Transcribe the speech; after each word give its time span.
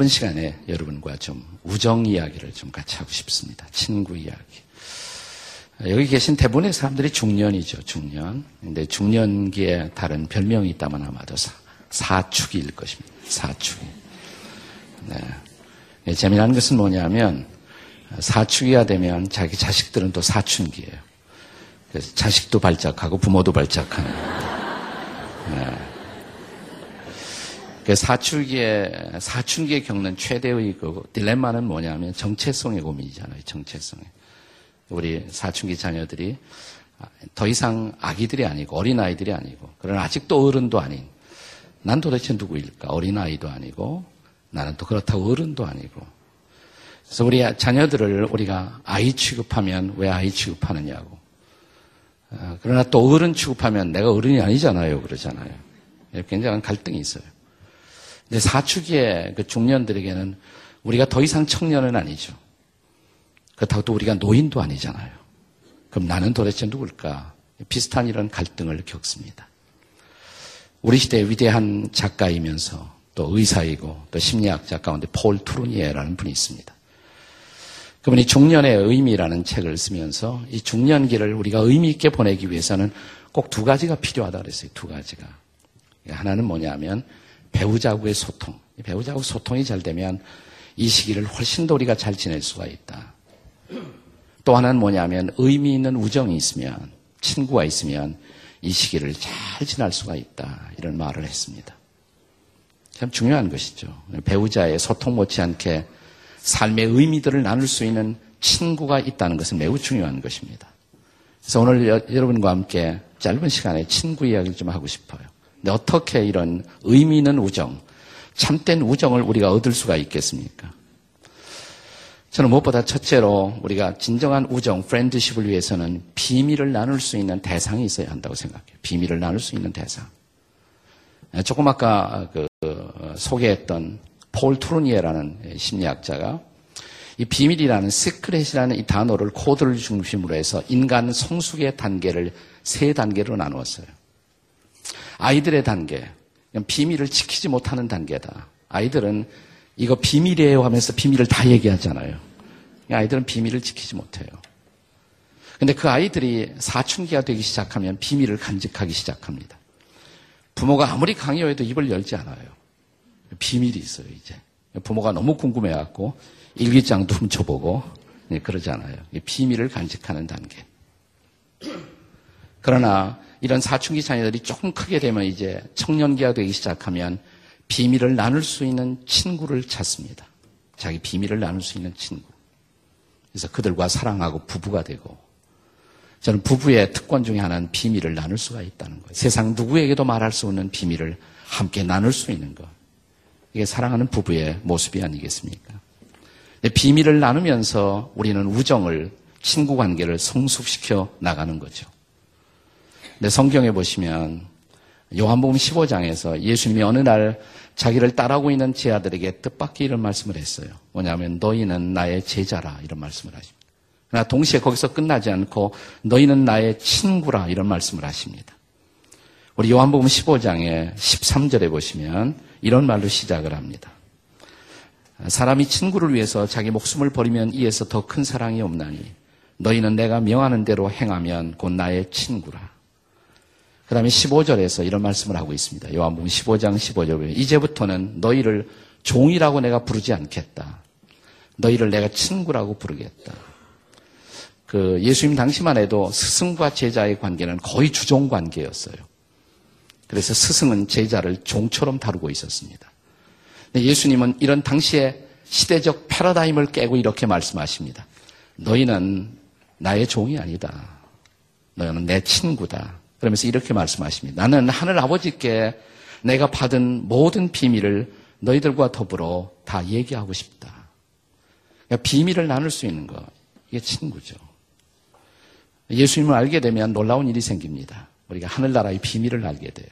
짧은 0.00 0.08
시간에 0.08 0.58
여러분과 0.66 1.16
좀 1.16 1.44
우정 1.62 2.06
이야기를 2.06 2.52
좀 2.54 2.70
같이 2.70 2.96
하고 2.96 3.10
싶습니다. 3.10 3.66
친구 3.70 4.16
이야기. 4.16 4.62
여기 5.86 6.06
계신 6.06 6.36
대부분의 6.36 6.72
사람들이 6.72 7.10
중년이죠, 7.10 7.82
중년. 7.82 8.44
근데 8.60 8.86
중년기에 8.86 9.90
다른 9.94 10.26
별명이 10.26 10.70
있다면 10.70 11.02
아마도 11.02 11.36
사, 11.36 11.52
사축일 11.90 12.74
것입니다. 12.74 13.12
사축이. 13.24 13.86
네. 15.06 15.16
네, 16.04 16.14
재미난 16.14 16.54
것은 16.54 16.78
뭐냐면, 16.78 17.46
사축이가 18.18 18.86
되면 18.86 19.28
자기 19.28 19.56
자식들은 19.56 20.12
또 20.12 20.22
사춘기예요. 20.22 20.96
그래서 21.92 22.14
자식도 22.14 22.58
발작하고 22.58 23.18
부모도 23.18 23.52
발작하는. 23.52 24.10
네. 25.50 25.89
그 27.90 27.96
사춘기에, 27.96 29.18
사춘기에 29.18 29.82
겪는 29.82 30.16
최대의 30.16 30.76
그 30.78 31.02
딜레마는 31.12 31.64
뭐냐면 31.64 32.12
정체성의 32.12 32.82
고민이잖아요, 32.82 33.42
정체성에. 33.44 34.04
우리 34.90 35.26
사춘기 35.28 35.76
자녀들이 35.76 36.36
더 37.34 37.48
이상 37.48 37.92
아기들이 38.00 38.46
아니고 38.46 38.76
어린아이들이 38.76 39.32
아니고 39.32 39.70
그러나 39.80 40.02
아직도 40.02 40.46
어른도 40.46 40.78
아닌 40.78 41.04
난 41.82 42.00
도대체 42.00 42.34
누구일까? 42.34 42.90
어린아이도 42.90 43.48
아니고 43.48 44.04
나는 44.50 44.76
또 44.76 44.86
그렇다고 44.86 45.28
어른도 45.32 45.66
아니고 45.66 46.00
그래서 47.04 47.24
우리 47.24 47.42
자녀들을 47.56 48.28
우리가 48.30 48.82
아이 48.84 49.12
취급하면 49.14 49.94
왜 49.96 50.08
아이 50.08 50.30
취급하느냐고 50.30 51.18
어, 52.30 52.56
그러나 52.62 52.84
또 52.84 53.10
어른 53.10 53.34
취급하면 53.34 53.90
내가 53.90 54.12
어른이 54.12 54.40
아니잖아요 54.40 55.02
그러잖아요 55.02 55.52
굉장한 56.28 56.62
갈등이 56.62 56.96
있어요 56.96 57.24
근데 58.30 58.40
사춘기의 58.40 59.34
그 59.36 59.46
중년들에게는 59.46 60.36
우리가 60.84 61.06
더 61.06 61.20
이상 61.20 61.44
청년은 61.44 61.96
아니죠 61.96 62.32
그렇다고 63.56 63.82
또 63.82 63.92
우리가 63.92 64.14
노인도 64.14 64.62
아니잖아요. 64.62 65.10
그럼 65.90 66.08
나는 66.08 66.32
도대체 66.32 66.64
누굴까? 66.64 67.34
비슷한 67.68 68.08
이런 68.08 68.30
갈등을 68.30 68.84
겪습니다. 68.86 69.48
우리 70.80 70.96
시대의 70.96 71.28
위대한 71.28 71.90
작가이면서 71.92 72.94
또 73.14 73.36
의사이고 73.36 74.06
또 74.10 74.18
심리학자 74.18 74.78
가운데 74.78 75.06
폴 75.12 75.36
투르니에라는 75.44 76.16
분이 76.16 76.30
있습니다. 76.30 76.72
그분이 78.00 78.24
중년의 78.26 78.76
의미라는 78.76 79.44
책을 79.44 79.76
쓰면서 79.76 80.40
이 80.48 80.62
중년기를 80.62 81.34
우리가 81.34 81.58
의미 81.58 81.90
있게 81.90 82.08
보내기 82.08 82.50
위해서는 82.50 82.90
꼭 83.32 83.50
두 83.50 83.64
가지가 83.64 83.96
필요하다 83.96 84.38
그랬어요. 84.38 84.70
두 84.72 84.88
가지가. 84.88 85.26
하나는 86.08 86.44
뭐냐면 86.44 87.04
배우자하고의 87.52 88.14
소통. 88.14 88.58
배우자하고 88.82 89.22
소통이 89.22 89.64
잘 89.64 89.82
되면 89.82 90.20
이 90.76 90.88
시기를 90.88 91.24
훨씬 91.24 91.66
더 91.66 91.74
우리가 91.74 91.94
잘 91.94 92.14
지낼 92.14 92.42
수가 92.42 92.66
있다. 92.66 93.12
또 94.44 94.56
하나는 94.56 94.80
뭐냐면 94.80 95.30
의미 95.36 95.74
있는 95.74 95.96
우정이 95.96 96.36
있으면 96.36 96.90
친구가 97.20 97.64
있으면 97.64 98.16
이 98.62 98.70
시기를 98.70 99.14
잘 99.14 99.66
지날 99.66 99.92
수가 99.92 100.16
있다. 100.16 100.70
이런 100.78 100.96
말을 100.96 101.24
했습니다. 101.24 101.74
참 102.90 103.10
중요한 103.10 103.48
것이죠. 103.48 103.94
배우자의 104.24 104.78
소통 104.78 105.14
못지않게 105.14 105.86
삶의 106.38 106.86
의미들을 106.86 107.42
나눌 107.42 107.66
수 107.66 107.84
있는 107.84 108.16
친구가 108.40 109.00
있다는 109.00 109.36
것은 109.36 109.58
매우 109.58 109.78
중요한 109.78 110.20
것입니다. 110.20 110.68
그래서 111.40 111.60
오늘 111.60 111.88
여, 111.88 111.98
러분과 112.08 112.50
함께 112.50 113.00
짧은 113.18 113.48
시간에 113.48 113.86
친구 113.86 114.26
이야기를 114.26 114.56
좀 114.56 114.68
하고 114.68 114.86
싶어요. 114.86 115.20
어떻게 115.68 116.24
이런 116.24 116.64
의미 116.84 117.18
있는 117.18 117.38
우정, 117.38 117.80
참된 118.34 118.80
우정을 118.82 119.22
우리가 119.22 119.52
얻을 119.52 119.72
수가 119.72 119.96
있겠습니까? 119.96 120.72
저는 122.30 122.48
무엇보다 122.50 122.84
첫째로 122.84 123.58
우리가 123.62 123.98
진정한 123.98 124.46
우정, 124.50 124.82
프렌드십을 124.82 125.48
위해서는 125.48 126.02
비밀을 126.14 126.72
나눌 126.72 127.00
수 127.00 127.16
있는 127.16 127.40
대상이 127.40 127.84
있어야 127.84 128.08
한다고 128.10 128.34
생각해요. 128.36 128.76
비밀을 128.82 129.18
나눌 129.18 129.40
수 129.40 129.56
있는 129.56 129.72
대상. 129.72 130.06
네, 131.32 131.42
조금 131.42 131.66
아까 131.68 132.28
그 132.32 132.46
소개했던 133.16 133.98
폴 134.32 134.58
투르니에라는 134.58 135.56
심리학자가 135.56 136.40
이 137.18 137.24
비밀이라는 137.24 137.90
secret이라는 137.90 138.76
이 138.76 138.86
단어를 138.86 139.30
코드를 139.30 139.76
중심으로 139.76 140.34
해서 140.34 140.62
인간 140.68 141.12
성숙의 141.12 141.76
단계를 141.76 142.32
세 142.62 142.92
단계로 142.92 143.36
나누었어요. 143.36 143.86
아이들의 145.18 145.64
단계, 145.64 146.10
비밀을 146.66 147.08
지키지 147.08 147.48
못하는 147.48 147.88
단계다. 147.88 148.46
아이들은 148.68 149.28
이거 149.76 149.94
비밀이에요 149.94 150.64
하면서 150.64 150.92
비밀을 150.94 151.26
다 151.26 151.48
얘기하잖아요. 151.48 152.18
아이들은 152.90 153.24
비밀을 153.24 153.60
지키지 153.60 153.94
못해요. 153.94 154.26
근데 155.58 155.74
그 155.74 155.88
아이들이 155.88 156.52
사춘기가 156.58 157.20
되기 157.20 157.42
시작하면 157.42 157.98
비밀을 157.98 158.38
간직하기 158.38 158.92
시작합니다. 158.92 159.58
부모가 160.54 160.92
아무리 160.92 161.14
강요해도 161.14 161.64
입을 161.64 161.90
열지 161.90 162.16
않아요. 162.16 162.48
비밀이 163.38 163.76
있어요, 163.76 164.06
이제. 164.14 164.34
부모가 164.82 165.12
너무 165.12 165.36
궁금해갖고 165.36 166.18
일기장도 166.54 167.14
훔쳐보고 167.14 167.82
네, 168.28 168.38
그러지 168.38 168.70
않아요. 168.70 168.96
비밀을 169.24 169.68
간직하는 169.68 170.26
단계. 170.26 170.64
그러나 172.60 173.18
이런 173.40 173.60
사춘기 173.60 174.02
자녀들이 174.02 174.40
조금 174.40 174.72
크게 174.72 174.98
되면 174.98 175.24
이제 175.24 175.62
청년기가 175.74 176.34
되기 176.34 176.52
시작하면 176.52 177.18
비밀을 177.68 178.16
나눌 178.16 178.42
수 178.42 178.64
있는 178.64 178.98
친구를 179.06 179.66
찾습니다. 179.66 180.26
자기 180.76 180.98
비밀을 180.98 181.40
나눌 181.40 181.60
수 181.62 181.78
있는 181.78 181.94
친구. 181.94 182.24
그래서 183.30 183.48
그들과 183.48 183.88
사랑하고 183.88 184.46
부부가 184.46 184.82
되고 184.82 185.16
저는 186.20 186.42
부부의 186.42 186.92
특권 186.92 187.24
중에 187.24 187.38
하나는 187.38 187.70
비밀을 187.70 188.14
나눌 188.14 188.36
수가 188.36 188.60
있다는 188.60 189.00
거예요. 189.00 189.12
세상 189.12 189.54
누구에게도 189.54 190.04
말할 190.04 190.32
수 190.32 190.46
없는 190.48 190.70
비밀을 190.70 191.16
함께 191.44 191.82
나눌 191.82 192.12
수 192.12 192.30
있는 192.30 192.54
것. 192.54 192.66
이게 193.54 193.64
사랑하는 193.64 194.08
부부의 194.08 194.60
모습이 194.62 195.02
아니겠습니까? 195.02 195.80
비밀을 196.74 197.20
나누면서 197.20 198.12
우리는 198.14 198.44
우정을, 198.46 199.10
친구 199.42 199.76
관계를 199.76 200.18
성숙시켜 200.18 201.08
나가는 201.20 201.58
거죠. 201.58 201.88
근데 203.20 203.28
성경에 203.28 203.70
보시면 203.70 204.46
요한복음 205.18 205.54
15장에서 205.54 206.40
예수님이 206.40 206.82
어느 206.82 207.00
날 207.00 207.38
자기를 207.74 208.16
따라오고 208.16 208.50
있는 208.50 208.72
제자들에게 208.72 209.42
뜻밖의 209.42 209.84
이런 209.84 210.00
말씀을 210.00 210.36
했어요. 210.36 210.68
뭐냐면 210.92 211.36
너희는 211.38 211.92
나의 211.92 212.24
제자라 212.24 212.78
이런 212.82 212.98
말씀을 212.98 213.34
하십니다. 213.36 213.58
그러나 214.08 214.26
동시에 214.26 214.60
거기서 214.60 214.94
끝나지 214.94 215.30
않고 215.30 215.74
너희는 216.00 216.46
나의 216.46 216.78
친구라 216.78 217.48
이런 217.48 217.66
말씀을 217.66 218.04
하십니다. 218.04 218.54
우리 219.54 219.70
요한복음 219.70 220.06
15장의 220.06 220.94
13절에 220.94 221.68
보시면 221.68 222.36
이런 222.62 222.86
말로 222.86 223.06
시작을 223.06 223.52
합니다. 223.54 223.90
사람이 225.28 225.66
친구를 225.66 226.14
위해서 226.14 226.46
자기 226.46 226.70
목숨을 226.70 227.10
버리면 227.10 227.52
이에서 227.52 227.84
더 227.84 228.06
큰 228.06 228.24
사랑이 228.24 228.62
없나니 228.62 229.12
너희는 229.58 229.94
내가 229.94 230.20
명하는 230.20 230.64
대로 230.64 230.90
행하면 230.90 231.56
곧 231.58 231.72
나의 231.72 232.10
친구라. 232.10 232.79
그 233.90 233.94
다음에 233.96 234.08
15절에서 234.08 234.86
이런 234.86 235.02
말씀을 235.02 235.36
하고 235.36 235.52
있습니다. 235.52 235.92
요한복음 235.92 236.28
15장 236.28 236.76
15절에 236.76 237.36
이제부터는 237.36 238.20
너희를 238.20 238.68
종이라고 239.02 239.60
내가 239.62 239.84
부르지 239.84 240.12
않겠다. 240.12 240.78
너희를 241.56 241.90
내가 241.90 242.06
친구라고 242.06 242.78
부르겠다. 242.78 243.34
그 244.66 245.00
예수님 245.02 245.34
당시만 245.34 245.76
해도 245.76 246.08
스승과 246.12 246.72
제자의 246.72 247.18
관계는 247.18 247.56
거의 247.56 247.90
주종 247.90 248.28
관계였어요. 248.28 248.94
그래서 250.06 250.34
스승은 250.34 250.86
제자를 250.86 251.38
종처럼 251.42 251.98
다루고 251.98 252.30
있었습니다. 252.30 252.88
예수님은 253.74 254.36
이런 254.38 254.62
당시의 254.62 255.20
시대적 255.46 256.06
패러다임을 256.06 256.66
깨고 256.66 256.96
이렇게 256.96 257.26
말씀하십니다. 257.26 258.06
너희는 258.54 259.36
나의 259.78 260.06
종이 260.06 260.38
아니다. 260.38 261.00
너희는 261.74 262.06
내 262.06 262.20
친구다. 262.20 263.00
그러면서 263.20 263.46
이렇게 263.46 263.74
말씀하십니다. 263.74 264.42
나는 264.46 264.68
하늘 264.68 264.98
아버지께 264.98 265.78
내가 266.22 266.50
받은 266.50 267.06
모든 267.06 267.52
비밀을 267.52 268.12
너희들과 268.40 268.92
더불어 268.92 269.50
다 269.64 269.86
얘기하고 269.86 270.32
싶다. 270.32 270.88
그러니까 271.86 272.02
비밀을 272.02 272.48
나눌 272.48 272.70
수 272.70 272.86
있는 272.86 273.06
것. 273.06 273.22
이게 273.70 273.78
친구죠. 273.78 274.36
예수님을 275.90 276.34
알게 276.34 276.60
되면 276.60 276.92
놀라운 276.92 277.28
일이 277.28 277.40
생깁니다. 277.40 278.08
우리가 278.28 278.48
하늘나라의 278.48 279.00
비밀을 279.00 279.44
알게 279.46 279.70
돼요. 279.70 279.88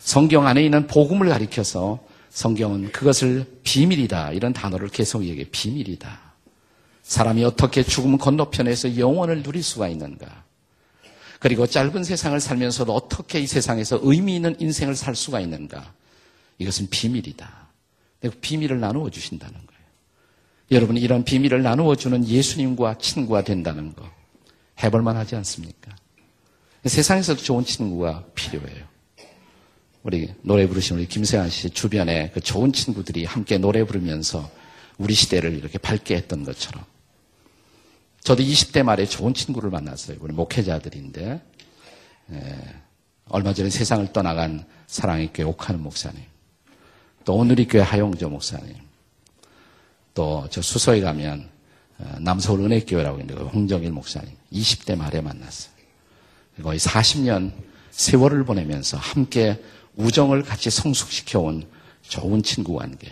성경 0.00 0.46
안에 0.46 0.64
있는 0.64 0.86
복음을 0.86 1.28
가리켜서 1.28 2.00
성경은 2.30 2.92
그것을 2.92 3.46
비밀이다. 3.62 4.32
이런 4.32 4.52
단어를 4.52 4.88
계속 4.88 5.24
얘기해. 5.24 5.46
비밀이다. 5.50 6.28
사람이 7.02 7.42
어떻게 7.44 7.82
죽음 7.82 8.18
건너편에서 8.18 8.98
영원을 8.98 9.42
누릴 9.42 9.62
수가 9.62 9.88
있는가. 9.88 10.44
그리고 11.38 11.66
짧은 11.66 12.04
세상을 12.04 12.38
살면서도 12.40 12.92
어떻게 12.92 13.40
이 13.40 13.46
세상에서 13.46 14.00
의미 14.02 14.36
있는 14.36 14.56
인생을 14.60 14.96
살 14.96 15.14
수가 15.14 15.40
있는가? 15.40 15.92
이것은 16.58 16.88
비밀이다. 16.90 17.68
비밀을 18.40 18.80
나누어 18.80 19.10
주신다는 19.10 19.54
거예요. 19.54 19.82
여러분 20.72 20.96
이런 20.96 21.24
비밀을 21.24 21.62
나누어 21.62 21.94
주는 21.94 22.26
예수님과 22.26 22.98
친구가 22.98 23.44
된다는 23.44 23.94
거 23.94 24.08
해볼 24.82 25.02
만하지 25.02 25.36
않습니까? 25.36 25.94
세상에서도 26.84 27.40
좋은 27.40 27.64
친구가 27.64 28.24
필요해요. 28.34 28.84
우리 30.02 30.32
노래 30.42 30.66
부르신 30.66 30.96
우리 30.96 31.06
김세환 31.06 31.50
씨 31.50 31.70
주변에 31.70 32.30
그 32.32 32.40
좋은 32.40 32.72
친구들이 32.72 33.24
함께 33.24 33.58
노래 33.58 33.84
부르면서 33.84 34.50
우리 34.96 35.14
시대를 35.14 35.54
이렇게 35.54 35.78
밝게 35.78 36.16
했던 36.16 36.44
것처럼 36.44 36.84
저도 38.28 38.42
20대 38.42 38.82
말에 38.82 39.06
좋은 39.06 39.32
친구를 39.32 39.70
만났어요. 39.70 40.18
우리 40.20 40.34
목회자들인데 40.34 41.40
예, 42.32 42.58
얼마 43.30 43.54
전에 43.54 43.70
세상을 43.70 44.12
떠나간 44.12 44.66
사랑의 44.86 45.30
교회 45.32 45.46
옥하는 45.46 45.82
목사님 45.82 46.20
또 47.24 47.36
오늘이 47.36 47.66
교회 47.66 47.80
하용조 47.80 48.28
목사님 48.28 48.74
또 50.12 50.46
저 50.50 50.60
수서에 50.60 51.00
가면 51.00 51.48
어, 52.00 52.16
남서울 52.20 52.60
은혜교회라고 52.60 53.18
있는데 53.20 53.42
홍정일 53.44 53.92
목사님 53.92 54.28
20대 54.52 54.94
말에 54.94 55.22
만났어요. 55.22 55.72
거의 56.62 56.78
40년 56.78 57.52
세월을 57.92 58.44
보내면서 58.44 58.98
함께 58.98 59.58
우정을 59.96 60.42
같이 60.42 60.68
성숙시켜온 60.68 61.66
좋은 62.02 62.42
친구 62.42 62.74
관계. 62.74 63.10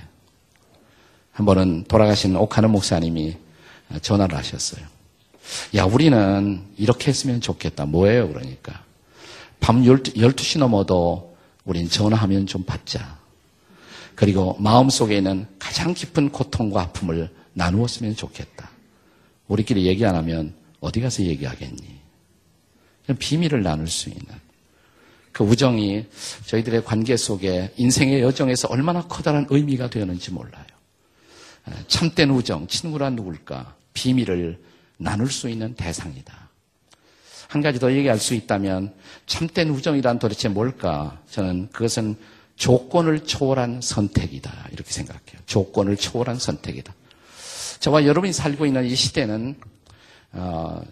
한 1.32 1.46
번은 1.46 1.84
돌아가신 1.84 2.36
옥하는 2.36 2.70
목사님이 2.70 3.38
전화를 4.02 4.36
하셨어요. 4.36 4.95
야, 5.74 5.84
우리는 5.84 6.62
이렇게 6.76 7.08
했으면 7.08 7.40
좋겠다. 7.40 7.86
뭐예요? 7.86 8.28
그러니까. 8.28 8.84
밤 9.60 9.82
12 9.84 10.42
시 10.42 10.58
넘어도 10.58 11.36
우린 11.64 11.88
전화하면 11.88 12.46
좀 12.46 12.64
받자. 12.64 13.18
그리고 14.14 14.56
마음속에 14.58 15.18
있는 15.18 15.46
가장 15.58 15.92
깊은 15.94 16.30
고통과 16.30 16.82
아픔을 16.82 17.30
나누었으면 17.52 18.16
좋겠다. 18.16 18.70
우리끼리 19.48 19.86
얘기 19.86 20.04
안 20.04 20.14
하면 20.16 20.54
어디 20.80 21.00
가서 21.00 21.22
얘기하겠니? 21.22 21.96
비밀을 23.18 23.62
나눌 23.62 23.86
수 23.88 24.08
있는 24.08 24.24
그 25.32 25.44
우정이 25.44 26.06
저희들의 26.46 26.84
관계 26.84 27.16
속에 27.16 27.72
인생의 27.76 28.22
여정에서 28.22 28.68
얼마나 28.68 29.02
커다란 29.06 29.46
의미가 29.50 29.90
되었는지 29.90 30.30
몰라요. 30.32 30.64
참된 31.88 32.30
우정, 32.30 32.66
친구란 32.66 33.16
누굴까? 33.16 33.74
비밀을 33.92 34.58
나눌 34.96 35.30
수 35.30 35.48
있는 35.48 35.74
대상이다. 35.74 36.46
한 37.48 37.62
가지 37.62 37.78
더 37.78 37.92
얘기할 37.92 38.18
수 38.18 38.34
있다면 38.34 38.94
참된 39.26 39.70
우정이란 39.70 40.18
도대체 40.18 40.48
뭘까? 40.48 41.20
저는 41.30 41.68
그것은 41.72 42.16
조건을 42.56 43.24
초월한 43.24 43.80
선택이다. 43.82 44.68
이렇게 44.72 44.90
생각해요. 44.90 45.40
조건을 45.46 45.96
초월한 45.96 46.38
선택이다. 46.38 46.92
저와 47.80 48.06
여러분이 48.06 48.32
살고 48.32 48.66
있는 48.66 48.84
이 48.86 48.94
시대는 48.94 49.56
어, 50.32 50.82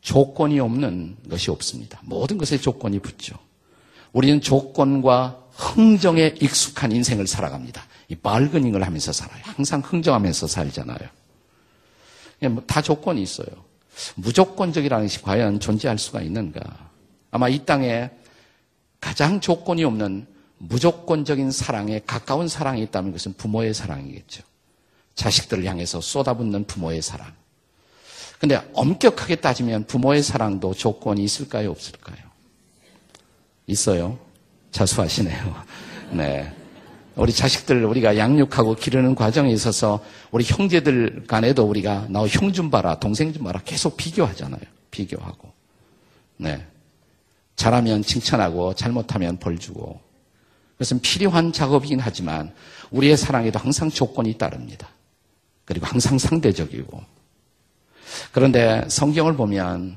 조건이 0.00 0.60
없는 0.60 1.16
것이 1.30 1.50
없습니다. 1.50 2.00
모든 2.04 2.38
것에 2.38 2.58
조건이 2.58 2.98
붙죠. 2.98 3.36
우리는 4.12 4.40
조건과 4.40 5.42
흥정에 5.52 6.34
익숙한 6.40 6.92
인생을 6.92 7.26
살아갑니다. 7.26 7.84
이 8.08 8.14
발근잉을 8.14 8.84
하면서 8.84 9.12
살아요. 9.12 9.40
항상 9.44 9.80
흥정하면서 9.80 10.46
살잖아요. 10.46 11.08
뭐다 12.40 12.82
조건이 12.82 13.22
있어요. 13.22 13.48
무조건적이라는 14.14 15.06
것이 15.06 15.22
과연 15.22 15.60
존재할 15.60 15.98
수가 15.98 16.20
있는가? 16.22 16.60
아마 17.30 17.48
이 17.48 17.64
땅에 17.64 18.10
가장 19.00 19.40
조건이 19.40 19.84
없는 19.84 20.26
무조건적인 20.58 21.50
사랑에 21.50 22.00
가까운 22.06 22.48
사랑이 22.48 22.82
있다면 22.82 23.12
그것은 23.12 23.34
부모의 23.34 23.74
사랑이겠죠. 23.74 24.42
자식들을 25.14 25.64
향해서 25.64 26.00
쏟아붓는 26.00 26.66
부모의 26.66 27.02
사랑. 27.02 27.32
근데 28.38 28.60
엄격하게 28.74 29.36
따지면 29.36 29.86
부모의 29.86 30.22
사랑도 30.22 30.74
조건이 30.74 31.24
있을까요? 31.24 31.70
없을까요? 31.70 32.18
있어요. 33.66 34.18
자수하시네요. 34.72 35.64
네. 36.12 36.55
우리 37.16 37.32
자식들 37.32 37.84
우리가 37.84 38.18
양육하고 38.18 38.74
기르는 38.74 39.14
과정에 39.14 39.50
있어서 39.50 40.04
우리 40.30 40.44
형제들 40.44 41.24
간에도 41.26 41.64
우리가 41.64 42.06
너형좀 42.10 42.70
봐라, 42.70 42.98
동생 43.00 43.32
좀 43.32 43.44
봐라 43.44 43.60
계속 43.64 43.96
비교하잖아요. 43.96 44.60
비교하고. 44.90 45.50
네. 46.36 46.64
잘하면 47.56 48.02
칭찬하고 48.02 48.74
잘못하면 48.74 49.38
벌 49.38 49.58
주고. 49.58 49.98
그것은 50.72 51.00
필요한 51.00 51.52
작업이긴 51.52 52.00
하지만 52.00 52.52
우리의 52.90 53.16
사랑에도 53.16 53.58
항상 53.58 53.88
조건이 53.88 54.36
따릅니다. 54.36 54.88
그리고 55.64 55.86
항상 55.86 56.18
상대적이고. 56.18 57.02
그런데 58.30 58.84
성경을 58.88 59.36
보면 59.36 59.96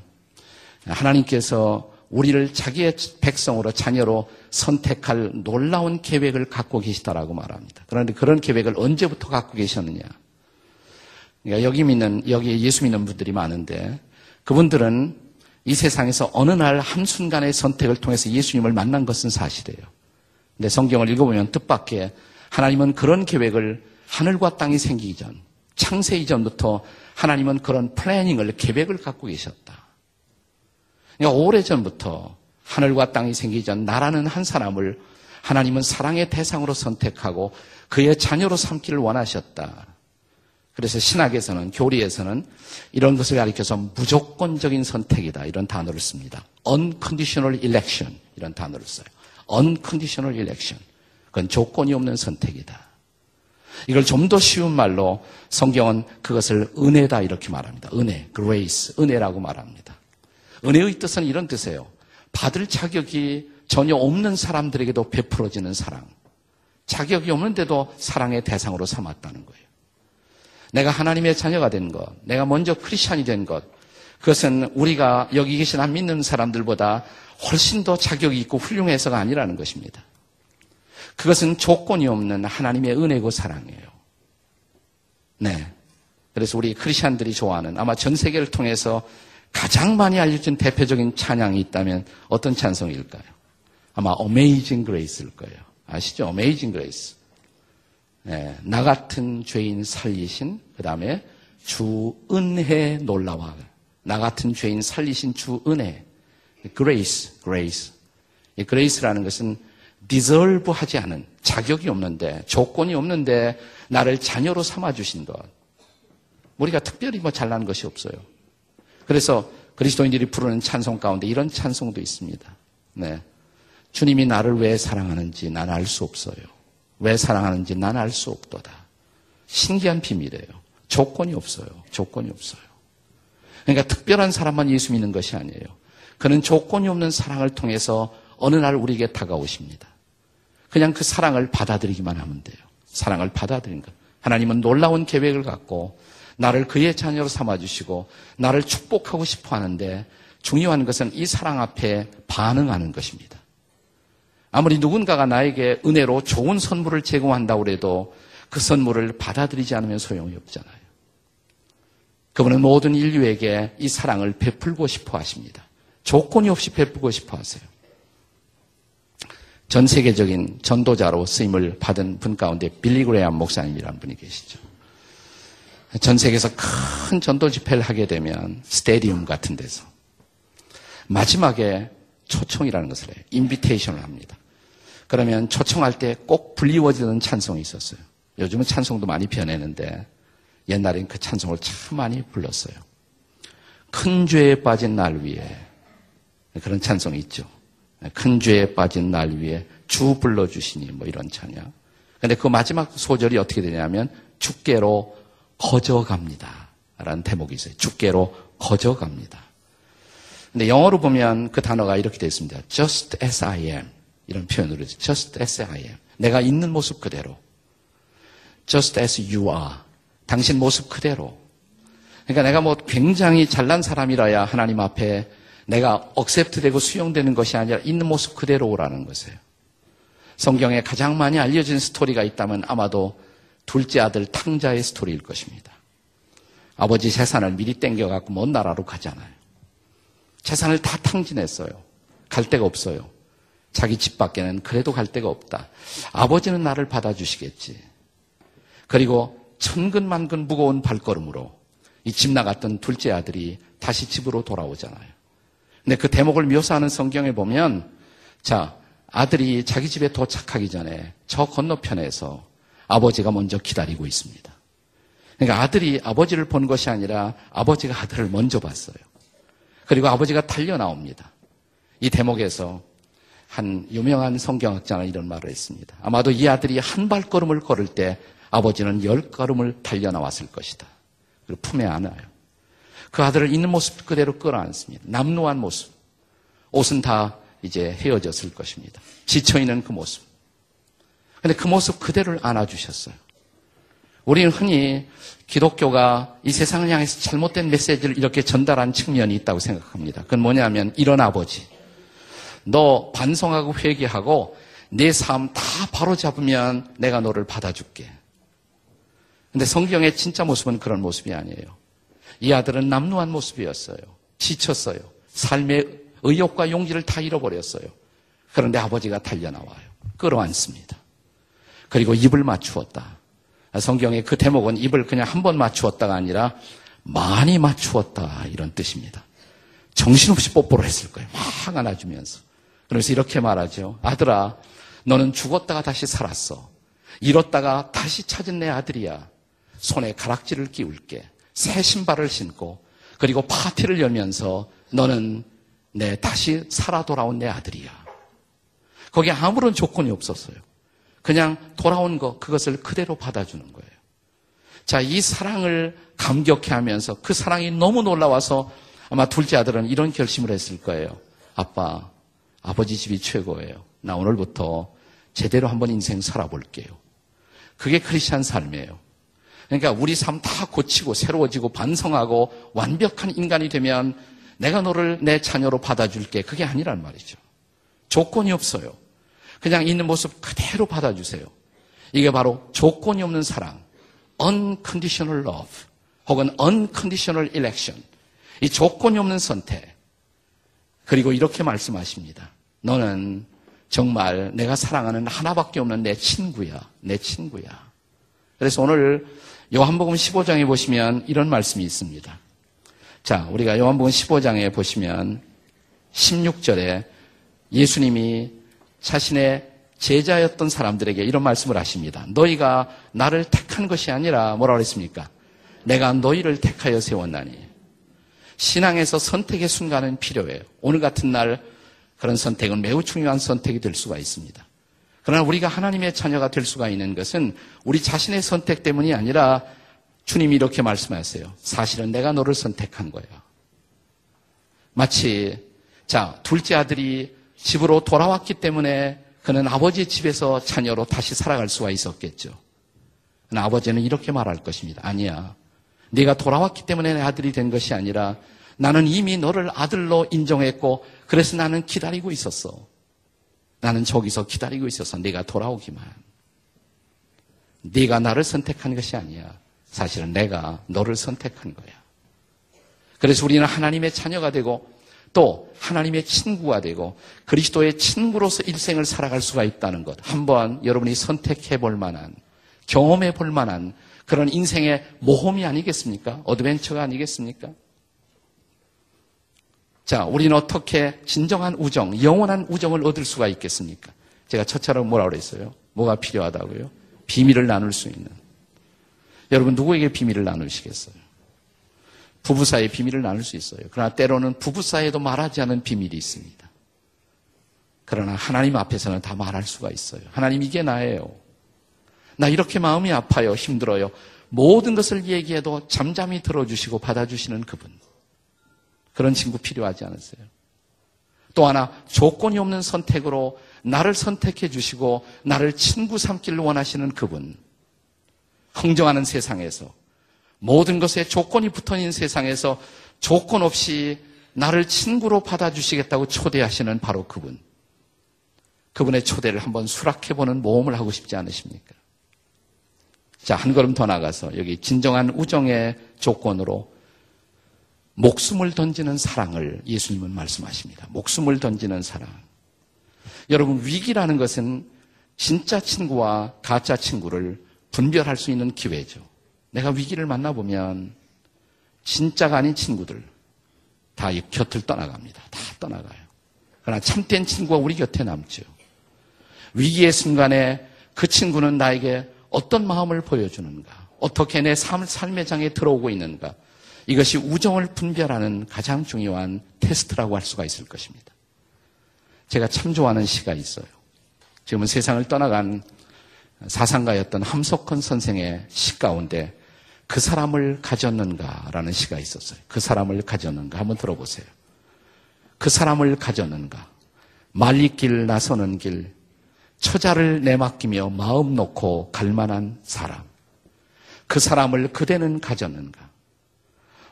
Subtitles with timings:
[0.86, 7.84] 하나님께서 우리를 자기의 백성으로 자녀로 선택할 놀라운 계획을 갖고 계시다라고 말합니다.
[7.86, 10.00] 그런데 그런 계획을 언제부터 갖고 계셨느냐?
[11.42, 13.98] 그러니까 여기 믿는 여기 예수 믿는 분들이 많은데
[14.44, 15.16] 그분들은
[15.64, 19.80] 이 세상에서 어느 날 한순간의 선택을 통해서 예수님을 만난 것은 사실이에요.
[20.56, 22.12] 근데 성경을 읽어보면 뜻밖의
[22.50, 25.40] 하나님은 그런 계획을 하늘과 땅이 생기기 전,
[25.76, 26.82] 창세 이전부터
[27.14, 29.89] 하나님은 그런 플래닝을 계획을 갖고 계셨다.
[31.20, 32.34] 그러니까 오래전부터
[32.64, 34.98] 하늘과 땅이 생기기 전 나라는 한 사람을
[35.42, 37.52] 하나님은 사랑의 대상으로 선택하고
[37.90, 39.86] 그의 자녀로 삼기를 원하셨다.
[40.72, 42.46] 그래서 신학에서는 교리에서는
[42.92, 46.46] 이런 것을 가리켜서 무조건적인 선택이다 이런 단어를 씁니다.
[46.66, 49.04] unconditional election 이런 단어를 써요.
[49.52, 50.82] unconditional election
[51.26, 52.80] 그건 조건이 없는 선택이다.
[53.88, 57.90] 이걸 좀 더 쉬운 말로 성경은 그것을 은혜다 이렇게 말합니다.
[57.92, 59.99] 은혜, grace, 은혜라고 말합니다.
[60.64, 61.86] 은혜의 뜻은 이런 뜻이에요.
[62.32, 66.06] 받을 자격이 전혀 없는 사람들에게도 베풀어지는 사랑.
[66.86, 69.60] 자격이 없는데도 사랑의 대상으로 삼았다는 거예요.
[70.72, 73.64] 내가 하나님의 자녀가 된 것, 내가 먼저 크리스천이 된 것,
[74.20, 77.04] 그것은 우리가 여기 계신 한 믿는 사람들보다
[77.50, 80.02] 훨씬 더 자격이 있고 훌륭해서가 아니라는 것입니다.
[81.16, 83.90] 그것은 조건이 없는 하나님의 은혜고 사랑이에요.
[85.38, 85.72] 네.
[86.34, 89.02] 그래서 우리 크리스천들이 좋아하는 아마 전 세계를 통해서
[89.52, 93.22] 가장 많이 알려진 대표적인 찬양이 있다면 어떤 찬송일까요?
[93.94, 95.56] 아마 Amazing Grace일 거예요.
[95.86, 96.26] 아시죠?
[96.28, 97.16] Amazing Grace.
[98.22, 101.24] 네, 나 같은 죄인 살리신 그 다음에
[101.64, 103.54] 주 은혜 놀라와
[104.02, 106.04] 나 같은 죄인 살리신 주 은혜
[106.76, 107.92] Grace, Grace.
[108.56, 109.56] 이 Grace라는 것은
[110.08, 115.36] 디설브 하지 않은 자격이 없는데 조건이 없는데 나를 자녀로 삼아 주신 것.
[116.58, 118.12] 우리가 특별히 뭐 잘난 것이 없어요.
[119.06, 122.56] 그래서 그리스도인들이 부르는 찬송 가운데 이런 찬송도 있습니다.
[122.94, 123.22] 네.
[123.92, 126.36] 주님이 나를 왜 사랑하는지 난 알 수 없어요.
[126.98, 128.70] 왜 사랑하는지 난 알 수 없도다.
[129.46, 130.46] 신기한 비밀이에요.
[130.88, 131.66] 조건이 없어요.
[131.90, 132.60] 조건이 없어요.
[133.64, 135.64] 그러니까 특별한 사람만 예수 믿는 것이 아니에요.
[136.18, 139.88] 그는 조건이 없는 사랑을 통해서 어느 날 우리에게 다가오십니다.
[140.68, 142.56] 그냥 그 사랑을 받아들이기만 하면 돼요.
[142.86, 143.92] 사랑을 받아들인 것.
[144.20, 145.98] 하나님은 놀라운 계획을 갖고
[146.40, 150.06] 나를 그의 자녀로 삼아주시고 나를 축복하고 싶어 하는데
[150.40, 153.38] 중요한 것은 이 사랑 앞에 반응하는 것입니다.
[154.50, 158.14] 아무리 누군가가 나에게 은혜로 좋은 선물을 제공한다고 해도
[158.48, 160.80] 그 선물을 받아들이지 않으면 소용이 없잖아요.
[162.32, 165.62] 그분은 모든 인류에게 이 사랑을 베풀고 싶어 하십니다.
[166.04, 167.62] 조건이 없이 베풀고 싶어 하세요.
[169.68, 174.58] 전 세계적인 전도자로 쓰임을 받은 분 가운데 빌리 그레암 목사님이라는 분이 계시죠.
[175.98, 176.50] 전 세계에서
[177.08, 179.84] 큰 전도 집회를 하게 되면 스테디움 같은 데서
[181.08, 181.90] 마지막에
[182.26, 183.24] 초청이라는 것을 해요.
[183.30, 184.36] 인비테이션을 합니다.
[185.08, 188.00] 그러면 초청할 때 꼭 불리워지는 찬송이 있었어요.
[188.38, 190.06] 요즘은 찬송도 많이 변했는데
[190.68, 192.76] 옛날엔 그 찬송을 참 많이 불렀어요.
[193.90, 195.42] 큰 죄에 빠진 날 위에
[196.62, 197.44] 그런 찬송이 있죠.
[198.14, 201.72] 큰 죄에 빠진 날 위에 주 불러주시니 뭐 이런 찬양.
[202.20, 205.18] 근데 그 마지막 소절이 어떻게 되냐면 주께로
[205.60, 206.68] 거저갑니다.
[206.98, 207.74] 라는 대목이 있어요.
[207.76, 209.38] 주께로 거저갑니다.
[210.52, 212.62] 근데 영어로 보면 그 단어가 이렇게 되어 있습니다.
[212.68, 213.88] just as I am.
[214.26, 215.96] 이런 표현으로 just as I am.
[216.16, 217.38] 내가 있는 모습 그대로.
[218.66, 219.76] just as you are.
[220.26, 221.38] 당신 모습 그대로.
[222.24, 225.30] 그러니까 내가 뭐 굉장히 잘난 사람이라야 하나님 앞에
[225.66, 229.36] 내가 accept 되고 수용되는 것이 아니라 있는 모습 그대로 오라는 것이에요.
[230.36, 233.20] 성경에 가장 많이 알려진 스토리가 있다면 아마도
[233.66, 235.72] 둘째 아들 탕자의 스토리일 것입니다.
[236.76, 239.28] 아버지 재산을 미리 땡겨갖고 먼 나라로 가잖아요.
[240.42, 241.68] 재산을 다 탕진했어요.
[242.28, 243.10] 갈 데가 없어요.
[243.72, 245.68] 자기 집 밖에는 그래도 갈 데가 없다.
[246.12, 247.80] 아버지는 나를 받아주시겠지.
[248.86, 251.58] 그리고 천근만근 무거운 발걸음으로
[252.04, 255.08] 이 집 나갔던 둘째 아들이 다시 집으로 돌아오잖아요.
[255.84, 257.90] 근데 그 대목을 묘사하는 성경에 보면
[258.42, 258.76] 자,
[259.12, 262.46] 아들이 자기 집에 도착하기 전에 저 건너편에서
[262.90, 264.52] 아버지가 먼저 기다리고 있습니다.
[265.36, 268.96] 그러니까 아들이 아버지를 본 것이 아니라 아버지가 아들을 먼저 봤어요.
[269.86, 271.30] 그리고 아버지가 달려 나옵니다.
[272.00, 272.82] 이 대목에서
[273.48, 275.96] 한 유명한 성경학자는 이런 말을 했습니다.
[276.02, 278.18] 아마도 이 아들이 한 발걸음을 걸을 때
[278.50, 280.86] 아버지는 열 걸음을 달려 나왔을 것이다.
[281.46, 282.20] 그리고 품에 안아요.
[283.10, 285.04] 그 아들을 있는 모습 그대로 끌어안습니다.
[285.06, 285.92] 남루한 모습.
[286.70, 289.00] 옷은 다 이제 헤어졌을 것입니다.
[289.26, 290.29] 지쳐있는 그 모습.
[291.42, 293.14] 근데 그 모습 그대로를 안아주셨어요.
[294.24, 295.08] 우리는 흔히
[295.46, 300.22] 기독교가 이 세상을 향해서 잘못된 메시지를 이렇게 전달한 측면이 있다고 생각합니다.
[300.24, 301.66] 그건 뭐냐면 이런 아버지.
[302.64, 304.56] 너 반성하고 회개하고
[304.90, 308.10] 내 삶 다 바로 잡으면 내가 너를 받아줄게.
[309.52, 311.76] 근데 성경의 진짜 모습은 그런 모습이 아니에요.
[312.40, 313.98] 이 아들은 남루한 모습이었어요.
[314.38, 314.98] 지쳤어요.
[315.28, 317.84] 삶의 의욕과 용기를 다 잃어버렸어요.
[318.52, 319.90] 그런데 아버지가 달려나와요.
[320.16, 320.96] 끌어안습니다.
[321.90, 323.18] 그리고 입을 맞추었다.
[323.78, 326.54] 성경의 그 대목은 입을 그냥 한 번 맞추었다가 아니라
[327.02, 329.24] 많이 맞추었다 이런 뜻입니다.
[329.94, 331.28] 정신없이 뽀뽀를 했을 거예요.
[331.66, 332.40] 막 안아주면서.
[332.88, 333.98] 그래서 이렇게 말하죠.
[334.02, 334.56] 아들아,
[335.04, 336.70] 너는 죽었다가 다시 살았어.
[337.20, 339.28] 잃었다가 다시 찾은 내 아들이야.
[339.78, 341.28] 손에 가락지를 끼울게.
[341.54, 342.82] 새 신발을 신고
[343.18, 345.44] 그리고 파티를 열면서 너는
[345.92, 347.90] 내 다시 살아 돌아온 내 아들이야.
[349.12, 350.56] 거기에 아무런 조건이 없었어요.
[351.22, 353.90] 그냥 돌아온 것, 그것을 그대로 받아주는 거예요.
[354.84, 358.70] 자, 이 사랑을 감격해 하면서 그 사랑이 너무 놀라워서
[359.10, 361.18] 아마 둘째 아들은 이런 결심을 했을 거예요.
[361.54, 362.10] 아빠,
[362.62, 363.84] 아버지 집이 최고예요.
[364.00, 364.92] 나 오늘부터
[365.34, 366.86] 제대로 한번 인생 살아볼게요.
[367.76, 368.98] 그게 크리스찬 삶이에요.
[369.68, 374.14] 그러니까 우리 삶 다 고치고 새로워지고 반성하고 완벽한 인간이 되면
[374.58, 376.42] 내가 너를 내 자녀로 받아줄게.
[376.42, 377.38] 그게 아니란 말이죠.
[378.08, 378.92] 조건이 없어요.
[379.60, 381.44] 그냥 있는 모습 그대로 받아주세요.
[382.12, 383.82] 이게 바로 조건이 없는 사랑,
[384.42, 385.70] unconditional love,
[386.28, 388.02] 혹은 unconditional election.
[388.60, 389.96] 이 조건이 없는 선택.
[391.04, 392.50] 그리고 이렇게 말씀하십니다.
[392.80, 393.46] 너는
[393.88, 396.88] 정말 내가 사랑하는 하나밖에 없는 내 친구야.
[397.00, 397.90] 내 친구야.
[398.58, 399.26] 그래서 오늘
[399.74, 402.38] 요한복음 15장에 보시면 이런 말씀이 있습니다.
[403.22, 405.42] 자, 우리가 요한복음 15장에 보시면
[406.12, 407.04] 16절에
[407.72, 408.59] 예수님이
[409.00, 412.24] 자신의 제자였던 사람들에게 이런 말씀을 하십니다.
[412.28, 415.28] 너희가 나를 택한 것이 아니라 뭐라고 그랬습니까?
[415.84, 417.68] 내가 너희를 택하여 세웠나니.
[418.56, 420.60] 신앙에서 선택의 순간은 필요해요.
[420.80, 421.62] 오늘 같은 날
[422.18, 424.66] 그런 선택은 매우 중요한 선택이 될 수가 있습니다.
[425.22, 427.54] 그러나 우리가 하나님의 자녀가 될 수가 있는 것은
[427.84, 429.62] 우리 자신의 선택 때문이 아니라
[430.24, 431.54] 주님이 이렇게 말씀하세요.
[431.58, 433.24] 사실은 내가 너를 선택한 거야.
[434.92, 435.58] 마치
[436.06, 442.56] 자 둘째 아들이 집으로 돌아왔기 때문에 그는 아버지 집에서 자녀로 다시 살아갈 수가 있었겠죠.
[443.54, 445.00] 아버지는 이렇게 말할 것입니다.
[445.04, 445.54] 아니야.
[446.10, 448.36] 네가 돌아왔기 때문에 내 아들이 된 것이 아니라
[448.76, 452.86] 나는 이미 너를 아들로 인정했고 그래서 나는 기다리고 있었어.
[453.80, 456.02] 나는 저기서 기다리고 있어서 네가 돌아오기만.
[457.82, 459.58] 네가 나를 선택한 것이 아니야.
[459.86, 462.00] 사실은 내가 너를 선택한 거야.
[463.18, 464.90] 그래서 우리는 하나님의 자녀가 되고
[465.32, 470.16] 또 하나님의 친구가 되고 그리스도의 친구로서 일생을 살아갈 수가 있다는 것.
[470.22, 472.34] 한번 여러분이 선택해 볼 만한
[472.86, 473.94] 경험해 볼 만한
[474.26, 476.42] 그런 인생의 모험이 아니겠습니까?
[476.44, 477.70] 어드벤처가 아니겠습니까?
[480.04, 484.12] 자, 우리는 어떻게 진정한 우정, 영원한 우정을 얻을 수가 있겠습니까?
[484.48, 485.72] 제가 첫차로 뭐라 그랬어요?
[485.92, 486.90] 뭐가 필요하다고요?
[487.26, 488.28] 비밀을 나눌 수 있는.
[489.52, 491.14] 여러분 누구에게 비밀을 나누시겠어요?
[492.42, 493.80] 부부 사이에 비밀을 나눌 수 있어요.
[493.90, 496.70] 그러나 때로는 부부 사이에도 말하지 않은 비밀이 있습니다.
[498.04, 500.22] 그러나 하나님 앞에서는 다 말할 수가 있어요.
[500.30, 501.30] 하나님 이게 나예요.
[502.36, 503.54] 나 이렇게 마음이 아파요.
[503.54, 504.10] 힘들어요.
[504.48, 507.92] 모든 것을 얘기해도 잠잠히 들어주시고 받아주시는 그분.
[509.12, 510.44] 그런 친구 필요하지 않으세요?
[511.54, 517.56] 또 하나 조건이 없는 선택으로 나를 선택해 주시고 나를 친구 삼기를 원하시는 그분.
[518.74, 519.92] 흥정하는 세상에서
[520.60, 522.80] 모든 것에 조건이 붙어 있는 세상에서
[523.18, 524.18] 조건 없이
[524.52, 527.58] 나를 친구로 받아주시겠다고 초대하시는 바로 그분.
[528.92, 531.94] 그분의 초대를 한번 수락해보는 모험을 하고 싶지 않으십니까?
[533.42, 536.92] 자, 한 걸음 더 나가서 여기 진정한 우정의 조건으로
[538.14, 541.06] 목숨을 던지는 사랑을 예수님은 말씀하십니다.
[541.10, 542.28] 목숨을 던지는 사랑.
[543.48, 544.86] 여러분, 위기라는 것은
[545.36, 549.29] 진짜 친구와 가짜 친구를 분별할 수 있는 기회죠.
[549.70, 551.14] 내가 위기를 만나보면
[552.04, 553.22] 진짜가 아닌 친구들
[554.14, 555.42] 다 곁을 떠나갑니다.
[555.50, 556.20] 다 떠나가요.
[556.82, 558.62] 그러나 참된 친구가 우리 곁에 남죠.
[559.74, 564.08] 위기의 순간에 그 친구는 나에게 어떤 마음을 보여주는가?
[564.18, 566.54] 어떻게 내 삶, 삶의 장에 들어오고 있는가?
[567.06, 571.32] 이것이 우정을 분별하는 가장 중요한 테스트라고 할 수가 있을 것입니다.
[572.48, 573.86] 제가 참 좋아하는 시가 있어요.
[574.64, 575.82] 지금은 세상을 떠나간
[576.66, 579.58] 사상가였던 함석헌 선생의 시 가운데
[580.10, 582.58] 그 사람을 가졌는가라는 시가 있었어요.
[582.66, 584.44] 그 사람을 가졌는가 한번 들어보세요.
[585.56, 586.84] 그 사람을 가졌는가
[587.52, 589.14] 말리길 나서는 길
[589.78, 593.22] 처자를 내맡기며 마음 놓고 갈 만한 사람.
[594.26, 596.10] 그 사람을 그대는 가졌는가?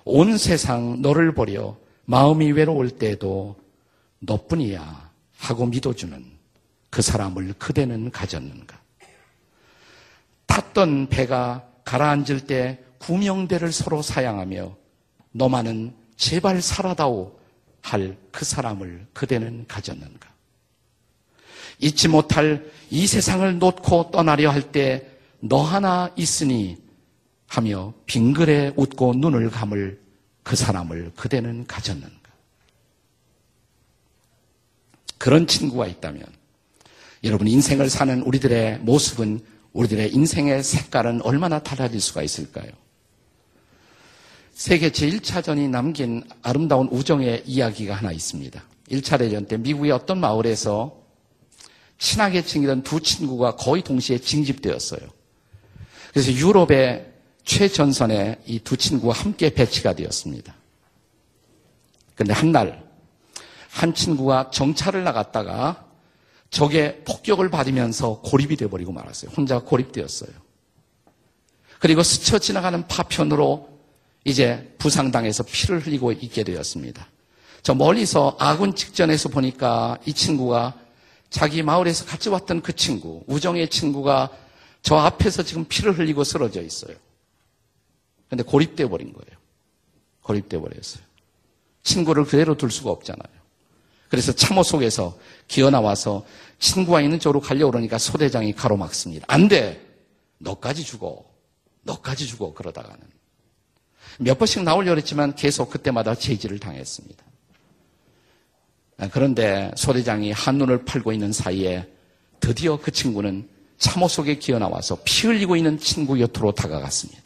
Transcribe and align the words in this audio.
온 0.04 0.36
세상 0.36 1.00
너를 1.00 1.32
보려 1.34 1.76
마음이 2.04 2.50
외로울 2.50 2.90
때에도 2.90 3.54
너뿐이야 4.18 5.12
하고 5.36 5.66
믿어주는 5.66 6.24
그 6.90 7.00
사람을 7.00 7.54
그대는 7.60 8.10
가졌는가? 8.10 8.76
탔던 10.46 11.10
배가 11.10 11.64
가라앉을 11.84 12.40
때 12.40 12.87
구명대를 12.98 13.72
서로 13.72 14.02
사양하며 14.02 14.76
너만은 15.32 15.94
제발 16.16 16.60
살아다오 16.62 17.38
할 17.82 18.16
그 18.32 18.44
사람을 18.44 19.06
그대는 19.12 19.64
가졌는가? 19.68 20.28
잊지 21.80 22.08
못할 22.08 22.70
이 22.90 23.06
세상을 23.06 23.58
놓고 23.58 24.10
떠나려 24.10 24.50
할 24.50 24.72
때 24.72 25.18
너 25.40 25.62
하나 25.62 26.10
있으니 26.16 26.76
하며 27.46 27.94
빙글에 28.06 28.72
웃고 28.76 29.14
눈을 29.14 29.50
감을 29.50 30.00
그 30.42 30.56
사람을 30.56 31.12
그대는 31.16 31.66
가졌는가? 31.66 32.18
그런 35.16 35.46
친구가 35.46 35.86
있다면 35.86 36.24
여러분 37.24 37.46
인생을 37.48 37.88
사는 37.90 38.22
우리들의 38.22 38.78
모습은 38.80 39.40
우리들의 39.72 40.12
인생의 40.14 40.62
색깔은 40.62 41.22
얼마나 41.22 41.58
달라질 41.60 42.00
수가 42.00 42.22
있을까요? 42.22 42.70
세계 44.58 44.90
제1차전이 44.90 45.70
남긴 45.70 46.24
아름다운 46.42 46.88
우정의 46.88 47.44
이야기가 47.46 47.94
하나 47.94 48.10
있습니다. 48.10 48.60
1차 48.90 49.16
대전 49.16 49.46
때 49.46 49.56
미국의 49.56 49.92
어떤 49.92 50.18
마을에서 50.18 50.96
친하게 51.96 52.42
친기던 52.42 52.82
두 52.82 52.98
친구가 53.00 53.54
거의 53.54 53.82
동시에 53.82 54.18
징집되었어요. 54.18 55.00
그래서 56.12 56.32
유럽의 56.32 57.06
최전선에 57.44 58.40
이 58.46 58.58
두 58.58 58.76
친구가 58.76 59.14
함께 59.14 59.50
배치가 59.50 59.94
되었습니다. 59.94 60.52
그런데 62.16 62.32
한 62.32 62.50
날, 62.50 62.84
한 63.70 63.94
친구가 63.94 64.50
정찰을 64.50 65.04
나갔다가 65.04 65.86
적의 66.50 67.04
폭격을 67.04 67.48
받으면서 67.50 68.22
고립이 68.22 68.56
되어버리고 68.56 68.90
말았어요. 68.90 69.30
혼자 69.36 69.60
고립되었어요. 69.60 70.32
그리고 71.78 72.02
스쳐 72.02 72.40
지나가는 72.40 72.88
파편으로 72.88 73.77
이제 74.24 74.74
부상당해서 74.78 75.42
피를 75.44 75.80
흘리고 75.80 76.12
있게 76.12 76.44
되었습니다. 76.44 77.08
저 77.62 77.74
멀리서 77.74 78.36
아군 78.38 78.74
직전에서 78.74 79.28
보니까 79.28 79.98
이 80.06 80.12
친구가 80.12 80.74
자기 81.30 81.62
마을에서 81.62 82.04
같이 82.04 82.28
왔던 82.28 82.62
그 82.62 82.74
친구, 82.74 83.22
우정의 83.26 83.68
친구가 83.68 84.30
저 84.82 84.96
앞에서 84.96 85.42
지금 85.42 85.64
피를 85.66 85.98
흘리고 85.98 86.24
쓰러져 86.24 86.62
있어요. 86.62 86.96
근데 88.28 88.42
고립돼 88.44 88.88
버린 88.88 89.12
거예요. 89.12 89.38
고립돼 90.22 90.58
버렸어요. 90.58 91.02
친구를 91.82 92.24
그대로 92.24 92.56
둘 92.56 92.70
수가 92.70 92.90
없잖아요. 92.90 93.38
그래서 94.08 94.32
참호 94.32 94.62
속에서 94.62 95.18
기어 95.48 95.70
나와서 95.70 96.24
친구가 96.58 97.00
있는 97.00 97.20
쪽으로 97.20 97.40
가려고 97.40 97.72
그러니까 97.72 97.98
소대장이 97.98 98.54
가로막습니다. 98.54 99.26
안 99.28 99.48
돼! 99.48 99.86
너까지 100.38 100.84
죽어. 100.84 101.24
너까지 101.82 102.26
죽어. 102.26 102.52
그러다가는. 102.54 103.00
몇 104.18 104.38
번씩 104.38 104.62
나오려고 104.62 104.98
했지만 104.98 105.34
계속 105.34 105.70
그때마다 105.70 106.14
제지를 106.14 106.58
당했습니다. 106.58 107.24
아, 108.98 109.08
그런데 109.10 109.70
소대장이 109.76 110.32
한눈을 110.32 110.84
팔고 110.84 111.12
있는 111.12 111.32
사이에 111.32 111.88
드디어 112.40 112.78
그 112.78 112.90
친구는 112.90 113.48
참호 113.78 114.08
속에 114.08 114.38
기어 114.38 114.58
나와서 114.58 114.98
피 115.04 115.28
흘리고 115.28 115.56
있는 115.56 115.78
친구 115.78 116.16
곁으로 116.16 116.52
다가갔습니다. 116.52 117.22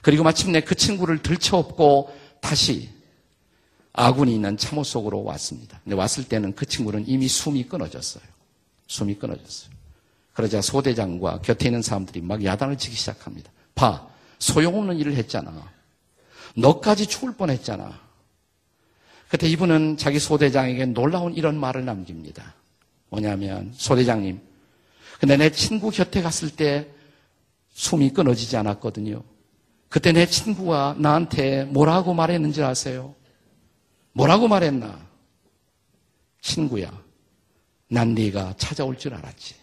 그리고 0.00 0.24
마침내 0.24 0.60
그 0.60 0.74
친구를 0.74 1.22
들쳐업고 1.22 2.14
다시 2.40 2.88
아군이 3.92 4.34
있는 4.34 4.56
참호 4.56 4.84
속으로 4.84 5.24
왔습니다. 5.24 5.80
근데 5.84 5.96
왔을 5.96 6.24
때는 6.24 6.54
그 6.54 6.64
친구는 6.64 7.04
이미 7.06 7.28
숨이 7.28 7.64
끊어졌어요. 7.64 8.22
숨이 8.86 9.16
끊어졌어요. 9.16 9.70
그러자 10.32 10.62
소대장과 10.62 11.40
곁에 11.42 11.66
있는 11.66 11.82
사람들이 11.82 12.20
막 12.22 12.42
야단을 12.42 12.78
치기 12.78 12.94
시작합니다. 12.94 13.50
봐, 13.74 14.06
소용없는 14.38 14.98
일을 14.98 15.14
했잖아. 15.14 15.70
너까지 16.56 17.06
죽을 17.06 17.34
뻔했잖아. 17.34 17.98
그때 19.28 19.48
이분은 19.48 19.98
자기 19.98 20.18
소대장에게 20.18 20.86
놀라운 20.86 21.34
이런 21.34 21.58
말을 21.58 21.84
남깁니다. 21.84 22.54
뭐냐면 23.10 23.72
소대장님, 23.74 24.40
근데 25.20 25.36
내 25.36 25.50
친구 25.50 25.90
곁에 25.90 26.22
갔을 26.22 26.50
때 26.50 26.88
숨이 27.70 28.10
끊어지지 28.10 28.56
않았거든요. 28.56 29.22
그때 29.88 30.12
내 30.12 30.26
친구가 30.26 30.96
나한테 30.98 31.64
뭐라고 31.64 32.14
말했는지 32.14 32.62
아세요? 32.62 33.14
뭐라고 34.12 34.48
말했나? 34.48 34.98
친구야, 36.40 36.90
난 37.88 38.14
네가 38.14 38.54
찾아올 38.56 38.98
줄 38.98 39.14
알았지. 39.14 39.54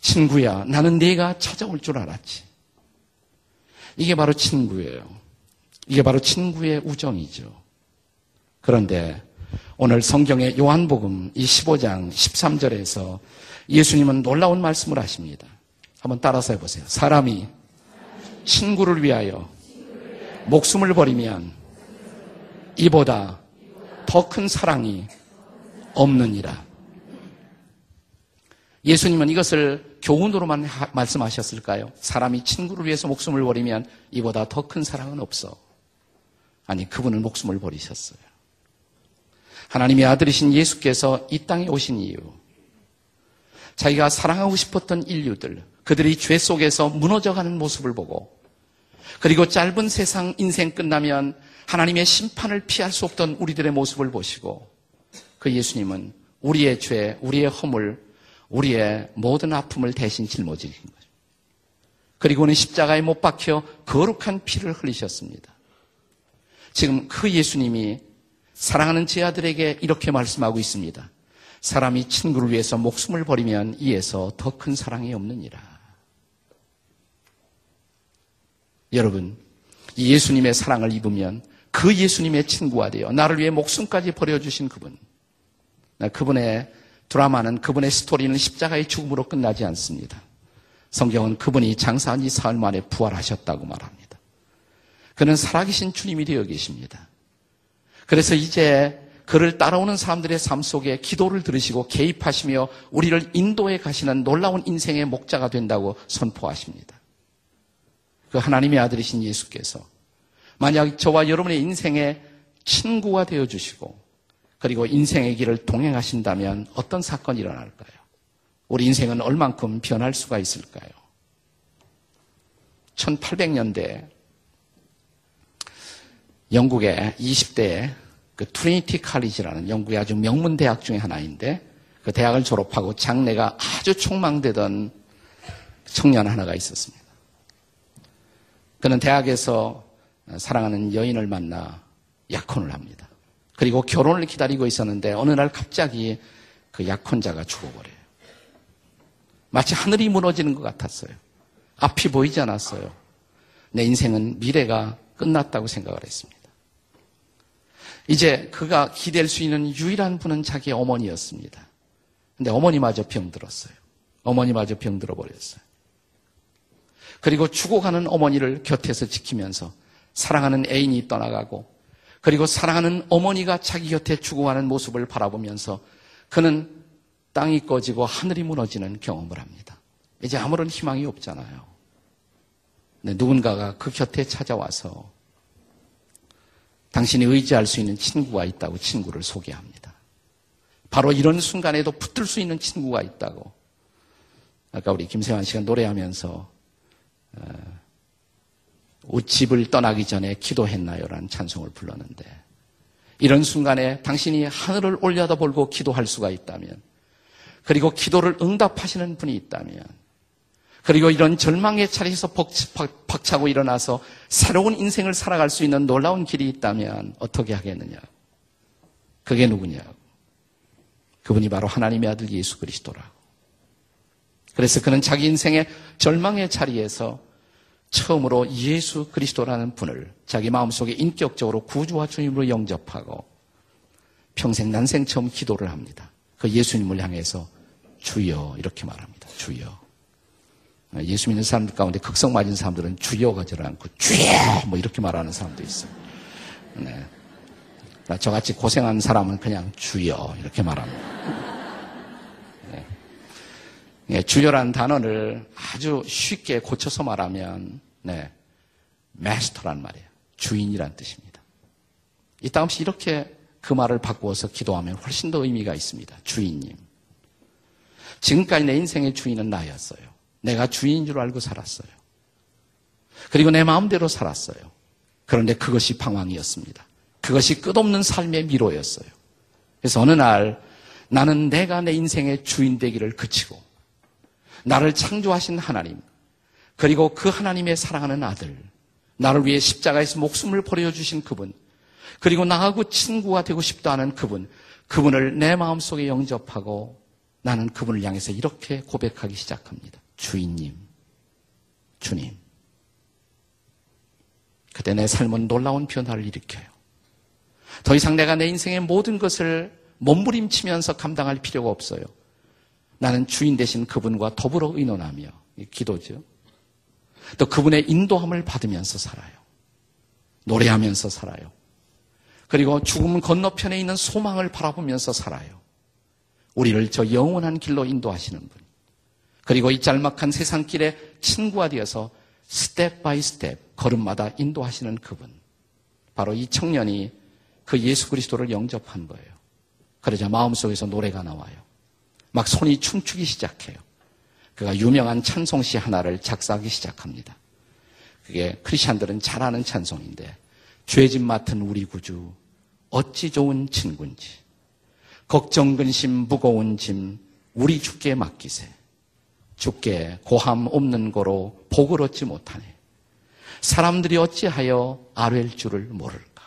친구야, 0.00 0.64
나는 0.64 0.98
네가 0.98 1.38
찾아올 1.38 1.80
줄 1.80 1.98
알았지. 1.98 2.51
이게 3.96 4.14
바로 4.14 4.32
친구예요. 4.32 5.06
이게 5.86 6.02
바로 6.02 6.20
친구의 6.20 6.82
우정이죠. 6.84 7.52
그런데 8.60 9.20
오늘 9.76 10.00
성경의 10.00 10.56
요한복음 10.58 11.32
이 11.34 11.44
15장 11.44 12.10
13절에서 12.10 13.18
예수님은 13.68 14.22
놀라운 14.22 14.60
말씀을 14.60 14.98
하십니다. 14.98 15.46
한번 16.00 16.20
따라서 16.20 16.52
해보세요. 16.52 16.84
사람이 16.86 17.48
친구를 18.44 19.02
위하여 19.02 19.48
목숨을 20.46 20.94
버리면 20.94 21.52
이보다 22.76 23.38
더 24.06 24.28
큰 24.28 24.48
사랑이 24.48 25.06
없느니라. 25.94 26.64
예수님은 28.84 29.28
이것을 29.30 29.91
교훈으로만 30.02 30.64
하, 30.64 30.88
말씀하셨을까요? 30.92 31.92
사람이 31.96 32.44
친구를 32.44 32.84
위해서 32.84 33.08
목숨을 33.08 33.42
버리면 33.42 33.86
이보다 34.10 34.48
더 34.48 34.66
큰 34.66 34.82
사랑은 34.82 35.20
없어. 35.20 35.56
아니, 36.66 36.88
그분은 36.88 37.22
목숨을 37.22 37.58
버리셨어요. 37.58 38.18
하나님의 39.68 40.04
아들이신 40.04 40.52
예수께서 40.52 41.26
이 41.30 41.46
땅에 41.46 41.68
오신 41.68 41.98
이유. 42.00 42.16
자기가 43.76 44.10
사랑하고 44.10 44.54
싶었던 44.54 45.04
인류들, 45.04 45.62
그들이 45.84 46.16
죄 46.16 46.36
속에서 46.36 46.88
무너져가는 46.88 47.56
모습을 47.58 47.94
보고, 47.94 48.38
그리고 49.18 49.48
짧은 49.48 49.88
세상 49.88 50.34
인생 50.36 50.72
끝나면 50.72 51.36
하나님의 51.66 52.04
심판을 52.04 52.66
피할 52.66 52.92
수 52.92 53.04
없던 53.04 53.36
우리들의 53.40 53.72
모습을 53.72 54.10
보시고, 54.10 54.68
그 55.38 55.50
예수님은 55.50 56.12
우리의 56.42 56.80
죄, 56.80 57.18
우리의 57.20 57.46
허물, 57.48 57.98
우리의 58.52 59.08
모든 59.14 59.52
아픔을 59.52 59.92
대신 59.92 60.28
짊어지신 60.28 60.82
거죠. 60.82 61.08
그리고는 62.18 62.54
십자가에 62.54 63.00
못 63.00 63.20
박혀 63.20 63.62
거룩한 63.86 64.44
피를 64.44 64.72
흘리셨습니다. 64.72 65.52
지금 66.72 67.08
그 67.08 67.30
예수님이 67.30 68.00
사랑하는 68.54 69.06
제 69.06 69.22
아들에게 69.22 69.78
이렇게 69.80 70.10
말씀하고 70.10 70.58
있습니다. 70.60 71.10
사람이 71.60 72.08
친구를 72.08 72.50
위해서 72.50 72.76
목숨을 72.78 73.24
버리면 73.24 73.76
이에서 73.78 74.32
더 74.36 74.56
큰 74.58 74.76
사랑이 74.76 75.12
없느니라. 75.14 75.60
여러분, 78.92 79.36
이 79.96 80.12
예수님의 80.12 80.54
사랑을 80.54 80.92
입으면 80.92 81.42
그 81.70 81.94
예수님의 81.94 82.46
친구가 82.46 82.90
되어 82.90 83.12
나를 83.12 83.38
위해 83.38 83.50
목숨까지 83.50 84.12
버려주신 84.12 84.68
그분. 84.68 84.98
그분의 86.12 86.70
드라마는 87.12 87.60
그분의 87.60 87.90
스토리는 87.90 88.34
십자가의 88.38 88.88
죽음으로 88.88 89.24
끝나지 89.24 89.66
않습니다. 89.66 90.22
성경은 90.90 91.36
그분이 91.36 91.76
장사한 91.76 92.22
지 92.22 92.30
사흘 92.30 92.56
만에 92.56 92.80
부활하셨다고 92.80 93.66
말합니다. 93.66 94.18
그는 95.14 95.36
살아계신 95.36 95.92
주님이 95.92 96.24
되어 96.24 96.42
계십니다. 96.44 97.08
그래서 98.06 98.34
이제 98.34 98.98
그를 99.26 99.58
따라오는 99.58 99.98
사람들의 99.98 100.38
삶 100.38 100.62
속에 100.62 101.00
기도를 101.00 101.42
들으시고 101.42 101.88
개입하시며 101.88 102.68
우리를 102.90 103.30
인도해 103.34 103.76
가시는 103.76 104.24
놀라운 104.24 104.62
인생의 104.66 105.04
목자가 105.04 105.48
된다고 105.48 105.96
선포하십니다. 106.08 106.98
그 108.30 108.38
하나님의 108.38 108.78
아들이신 108.78 109.22
예수께서 109.22 109.86
만약 110.56 110.96
저와 110.96 111.28
여러분의 111.28 111.60
인생의 111.60 112.22
친구가 112.64 113.24
되어 113.24 113.46
주시고 113.46 114.01
그리고 114.62 114.86
인생의 114.86 115.34
길을 115.34 115.66
동행하신다면 115.66 116.68
어떤 116.74 117.02
사건이 117.02 117.40
일어날까요? 117.40 117.98
우리 118.68 118.84
인생은 118.86 119.20
얼만큼 119.20 119.80
변할 119.80 120.14
수가 120.14 120.38
있을까요? 120.38 120.88
1800년대 122.94 124.06
영국의 126.52 127.14
20대 127.18 127.92
그 128.36 128.44
트리니티 128.52 129.02
칼리지라는 129.02 129.68
영국의 129.68 129.98
아주 129.98 130.14
명문 130.14 130.56
대학 130.56 130.80
중의 130.80 131.00
하나인데 131.00 131.60
그 132.04 132.12
대학을 132.12 132.44
졸업하고 132.44 132.94
장래가 132.94 133.58
아주 133.58 133.96
촉망되던 133.96 134.92
청년 135.86 136.28
하나가 136.28 136.54
있었습니다. 136.54 137.04
그는 138.78 139.00
대학에서 139.00 139.84
사랑하는 140.36 140.94
여인을 140.94 141.26
만나 141.26 141.82
약혼을 142.30 142.72
합니다. 142.72 143.08
그리고 143.62 143.80
결혼을 143.80 144.26
기다리고 144.26 144.66
있었는데 144.66 145.12
어느 145.12 145.30
날 145.30 145.52
갑자기 145.52 146.18
그 146.72 146.88
약혼자가 146.88 147.44
죽어버려요. 147.44 147.94
마치 149.50 149.72
하늘이 149.72 150.08
무너지는 150.08 150.56
것 150.56 150.62
같았어요. 150.62 151.14
앞이 151.76 152.08
보이지 152.08 152.40
않았어요. 152.40 152.92
내 153.70 153.84
인생은 153.84 154.40
미래가 154.40 154.98
끝났다고 155.16 155.68
생각을 155.68 156.00
했습니다. 156.02 156.40
이제 158.08 158.48
그가 158.50 158.90
기댈 158.90 159.28
수 159.28 159.44
있는 159.44 159.72
유일한 159.72 160.18
분은 160.18 160.42
자기 160.42 160.72
어머니였습니다. 160.72 161.64
근데 162.36 162.50
어머니마저 162.50 163.06
병들었어요. 163.06 163.74
어머니마저 164.24 164.76
병들어 164.76 165.14
버렸어요. 165.14 165.60
그리고 167.20 167.46
죽어가는 167.46 168.08
어머니를 168.08 168.64
곁에서 168.64 169.06
지키면서 169.06 169.72
사랑하는 170.14 170.64
애인이 170.68 171.06
떠나가고 171.06 171.71
그리고 172.22 172.46
사랑하는 172.46 173.04
어머니가 173.10 173.58
자기 173.58 173.90
곁에 173.90 174.16
죽어가는 174.16 174.64
모습을 174.66 175.06
바라보면서 175.06 175.80
그는 176.28 176.70
땅이 177.32 177.66
꺼지고 177.66 178.06
하늘이 178.06 178.44
무너지는 178.44 179.00
경험을 179.00 179.38
합니다. 179.38 179.78
이제 180.22 180.38
아무런 180.38 180.68
희망이 180.68 181.04
없잖아요. 181.04 181.66
네, 183.02 183.14
누군가가 183.14 183.76
그 183.76 183.90
곁에 183.90 184.24
찾아와서 184.24 185.10
당신이 186.92 187.24
의지할 187.24 187.66
수 187.66 187.80
있는 187.80 187.96
친구가 187.96 188.44
있다고 188.44 188.78
친구를 188.78 189.24
소개합니다. 189.24 189.92
바로 190.90 191.10
이런 191.10 191.40
순간에도 191.40 191.90
붙들 191.90 192.24
수 192.24 192.38
있는 192.38 192.60
친구가 192.60 193.02
있다고. 193.02 193.50
아까 194.70 194.92
우리 194.92 195.08
김세환 195.08 195.42
씨가 195.42 195.60
노래하면서 195.60 196.28
어, 196.30 196.52
집을 199.20 199.70
떠나기 199.70 200.06
전에 200.06 200.34
기도했나요? 200.34 201.06
라는 201.06 201.28
찬송을 201.28 201.70
불렀는데 201.70 202.24
이런 203.18 203.42
순간에 203.42 204.00
당신이 204.02 204.44
하늘을 204.44 204.98
올려다 205.02 205.34
볼고 205.34 205.68
기도할 205.68 206.06
수가 206.06 206.30
있다면 206.30 206.80
그리고 207.62 207.90
기도를 207.90 208.38
응답하시는 208.40 209.16
분이 209.16 209.34
있다면 209.34 209.84
그리고 210.82 211.10
이런 211.10 211.36
절망의 211.36 211.88
자리에서 211.90 212.32
벅차고 213.06 213.46
일어나서 213.46 214.02
새로운 214.28 214.74
인생을 214.74 215.14
살아갈 215.14 215.48
수 215.48 215.62
있는 215.62 215.86
놀라운 215.86 216.24
길이 216.24 216.48
있다면 216.48 217.14
어떻게 217.20 217.54
하겠느냐? 217.54 217.98
그게 219.22 219.46
누구냐? 219.46 219.80
그분이 221.22 221.48
바로 221.48 221.68
하나님의 221.68 222.10
아들 222.10 222.28
예수 222.30 222.58
그리스도라고. 222.58 223.08
그래서 224.56 224.80
그는 224.82 225.00
자기 225.00 225.26
인생의 225.26 225.68
절망의 225.98 226.50
자리에서 226.50 227.20
처음으로 227.92 228.50
예수 228.50 229.08
그리스도라는 229.12 229.74
분을 229.74 230.12
자기 230.26 230.50
마음속에 230.50 230.92
인격적으로 230.92 231.60
구주와 231.60 232.06
주님으로 232.06 232.48
영접하고 232.48 233.24
평생 234.34 234.72
난생 234.72 235.04
처음 235.04 235.30
기도를 235.30 235.70
합니다. 235.70 236.10
그 236.38 236.48
예수님을 236.48 237.00
향해서 237.00 237.46
주여 237.98 238.56
이렇게 238.58 238.86
말합니다. 238.86 239.28
주여. 239.36 239.80
예수 241.04 241.28
믿는 241.28 241.42
사람들 241.42 241.74
가운데 241.74 241.98
극성 241.98 242.32
맞은 242.32 242.56
사람들은 242.56 242.96
주여가 242.98 243.44
절 243.44 243.64
않고 243.64 243.88
주여 243.98 244.62
뭐 244.66 244.78
이렇게 244.78 245.00
말하는 245.00 245.30
사람도 245.30 245.62
있어요. 245.62 245.90
네. 246.74 247.06
저같이 248.18 248.54
고생한 248.54 249.00
사람은 249.00 249.38
그냥 249.38 249.70
주여 249.76 250.36
이렇게 250.40 250.62
말합니다. 250.62 251.51
예, 254.12 254.20
주요란 254.22 254.72
단어를 254.72 255.48
아주 255.54 256.02
쉽게 256.06 256.58
고쳐서 256.58 257.02
말하면 257.02 257.80
네, 258.02 258.30
마스터란 259.12 259.80
말이에요. 259.80 260.06
주인이란 260.36 260.96
뜻입니다. 260.96 261.40
이따 262.42 262.62
없이 262.62 262.82
이렇게 262.82 263.34
그 263.62 263.72
말을 263.72 263.98
바꾸어서 263.98 264.48
기도하면 264.48 264.96
훨씬 264.96 265.30
더 265.30 265.42
의미가 265.42 265.74
있습니다. 265.74 266.14
주인님. 266.24 266.76
지금까지 268.20 268.66
내 268.66 268.76
인생의 268.76 269.14
주인은 269.14 269.48
나였어요. 269.48 270.00
내가 270.42 270.66
주인인 270.66 271.06
줄 271.06 271.18
알고 271.18 271.40
살았어요. 271.40 271.88
그리고 273.30 273.50
내 273.50 273.64
마음대로 273.64 274.08
살았어요. 274.08 274.58
그런데 275.24 275.54
그것이 275.54 275.96
방황이었습니다. 275.96 276.84
그것이 277.22 277.62
끝없는 277.62 278.02
삶의 278.02 278.44
미로였어요. 278.44 279.08
그래서 279.80 280.02
어느 280.02 280.10
날 280.10 280.60
나는 281.08 281.48
내가 281.48 281.80
내 281.80 281.92
인생의 281.92 282.44
주인 282.44 282.78
되기를 282.78 283.16
그치고 283.16 283.71
나를 284.64 284.94
창조하신 284.94 285.58
하나님, 285.58 286.00
그리고 286.76 287.14
그 287.14 287.28
하나님의 287.28 287.76
사랑하는 287.76 288.22
아들, 288.22 288.56
나를 289.16 289.46
위해 289.46 289.58
십자가에서 289.58 290.18
목숨을 290.20 290.62
버려주신 290.62 291.22
그분, 291.22 291.52
그리고 292.20 292.44
나하고 292.44 292.84
친구가 292.84 293.44
되고 293.44 293.60
싶다 293.60 293.92
하는 293.92 294.14
그분, 294.14 294.48
그분을 294.88 295.38
내 295.38 295.56
마음속에 295.56 296.08
영접하고 296.08 297.02
나는 297.42 297.68
그분을 297.70 298.02
향해서 298.02 298.30
이렇게 298.32 298.80
고백하기 298.82 299.34
시작합니다. 299.34 300.00
주인님, 300.16 300.76
주님. 301.98 302.36
그때 304.72 304.94
내 304.94 305.06
삶은 305.06 305.48
놀라운 305.48 305.86
변화를 305.86 306.24
일으켜요. 306.26 306.64
더 307.84 307.94
이상 307.94 308.16
내가 308.16 308.36
내 308.36 308.46
인생의 308.46 308.80
모든 308.80 309.18
것을 309.18 309.72
몸부림치면서 309.98 310.94
감당할 310.94 311.42
필요가 311.42 311.70
없어요. 311.70 312.02
나는 313.02 313.26
주인 313.26 313.56
대신 313.56 313.84
그분과 313.84 314.36
더불어 314.36 314.74
의논하며 314.76 315.26
기도죠. 315.72 316.22
또 317.36 317.46
그분의 317.46 317.90
인도함을 317.90 318.44
받으면서 318.44 318.96
살아요. 318.96 319.32
노래하면서 320.44 321.08
살아요. 321.10 321.50
그리고 322.46 322.80
죽음 322.80 323.20
건너편에 323.20 323.80
있는 323.80 323.96
소망을 323.96 324.52
바라보면서 324.52 325.12
살아요. 325.12 325.60
우리를 326.54 326.92
저 326.92 327.10
영원한 327.10 327.58
길로 327.58 327.84
인도하시는 327.84 328.38
분. 328.38 328.50
그리고 329.44 329.72
이 329.72 329.80
짤막한 329.80 330.30
세상 330.30 330.64
길에 330.64 330.96
친구가 331.20 331.70
되어서 331.70 332.08
step 332.46 333.02
by 333.02 333.20
step 333.20 333.74
걸음마다 333.74 334.30
인도하시는 334.38 334.98
그분. 334.98 335.28
바로 336.14 336.34
이 336.34 336.46
청년이 336.46 337.10
그 337.64 337.80
예수 337.80 338.08
그리스도를 338.10 338.50
영접한 338.50 339.08
거예요. 339.08 339.32
그러자 340.00 340.28
마음속에서 340.28 340.86
노래가 340.86 341.24
나와요. 341.24 341.71
막 342.32 342.48
손이 342.48 342.80
춤추기 342.80 343.24
시작해요. 343.24 343.76
그가 344.54 344.76
유명한 344.76 345.22
찬송시 345.22 345.78
하나를 345.78 346.20
작사하기 346.20 346.68
시작합니다. 346.68 347.36
그게 348.24 348.58
크리스천들은 348.62 349.20
잘 349.20 349.42
아는 349.42 349.64
찬송인데 349.64 350.36
죄짐 350.86 351.24
맡은 351.24 351.62
우리 351.62 351.84
구주 351.84 352.32
어찌 352.90 353.30
좋은 353.30 353.68
친구인지 353.68 354.28
걱정 355.26 355.76
근심 355.76 356.10
무거운 356.28 356.76
짐 356.76 357.18
우리 357.54 357.80
주께 357.80 358.14
맡기세 358.14 358.68
주께 359.56 360.18
고함 360.24 360.68
없는 360.70 361.10
거로 361.12 361.64
복을 361.70 362.02
얻지 362.02 362.26
못하네 362.26 362.62
사람들이 363.60 364.16
어찌하여 364.16 365.04
아뢰일 365.14 365.56
줄을 365.56 365.86
모를까 365.86 366.44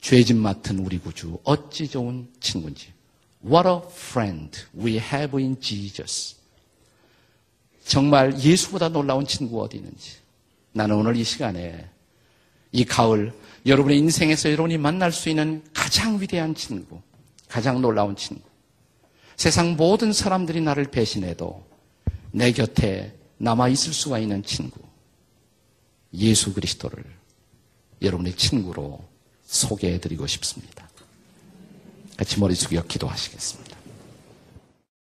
죄짐 0.00 0.38
맡은 0.38 0.78
우리 0.78 0.98
구주 0.98 1.40
어찌 1.44 1.88
좋은 1.88 2.30
친구인지 2.40 2.93
What 3.44 3.68
a 3.68 3.80
friend 3.90 4.58
we 4.76 4.96
have 4.96 5.38
in 5.40 5.60
Jesus 5.60 6.36
정말 7.84 8.38
예수보다 8.38 8.88
놀라운 8.88 9.26
친구가 9.26 9.64
어디 9.64 9.76
있는지 9.76 10.12
나는 10.72 10.96
오늘 10.96 11.16
이 11.16 11.24
시간에 11.24 11.90
이 12.72 12.84
가을 12.84 13.32
여러분의 13.66 13.98
인생에서 13.98 14.50
여러분이 14.50 14.78
만날 14.78 15.12
수 15.12 15.28
있는 15.28 15.62
가장 15.72 16.20
위대한 16.20 16.54
친구, 16.54 17.00
가장 17.48 17.80
놀라운 17.80 18.16
친구. 18.16 18.42
세상 19.36 19.76
모든 19.76 20.12
사람들이 20.12 20.60
나를 20.60 20.90
배신해도 20.90 21.64
내 22.32 22.52
곁에 22.52 23.16
남아 23.38 23.68
있을 23.68 23.92
수가 23.92 24.18
있는 24.18 24.42
친구. 24.42 24.80
예수 26.14 26.52
그리스도를 26.52 27.04
여러분의 28.02 28.34
친구로 28.36 29.02
소개해 29.44 30.00
드리고 30.00 30.26
싶습니다. 30.26 30.83
같이 32.16 32.38
머리 32.38 32.54
숙여 32.54 32.82
기도하시겠습니다. 32.82 33.73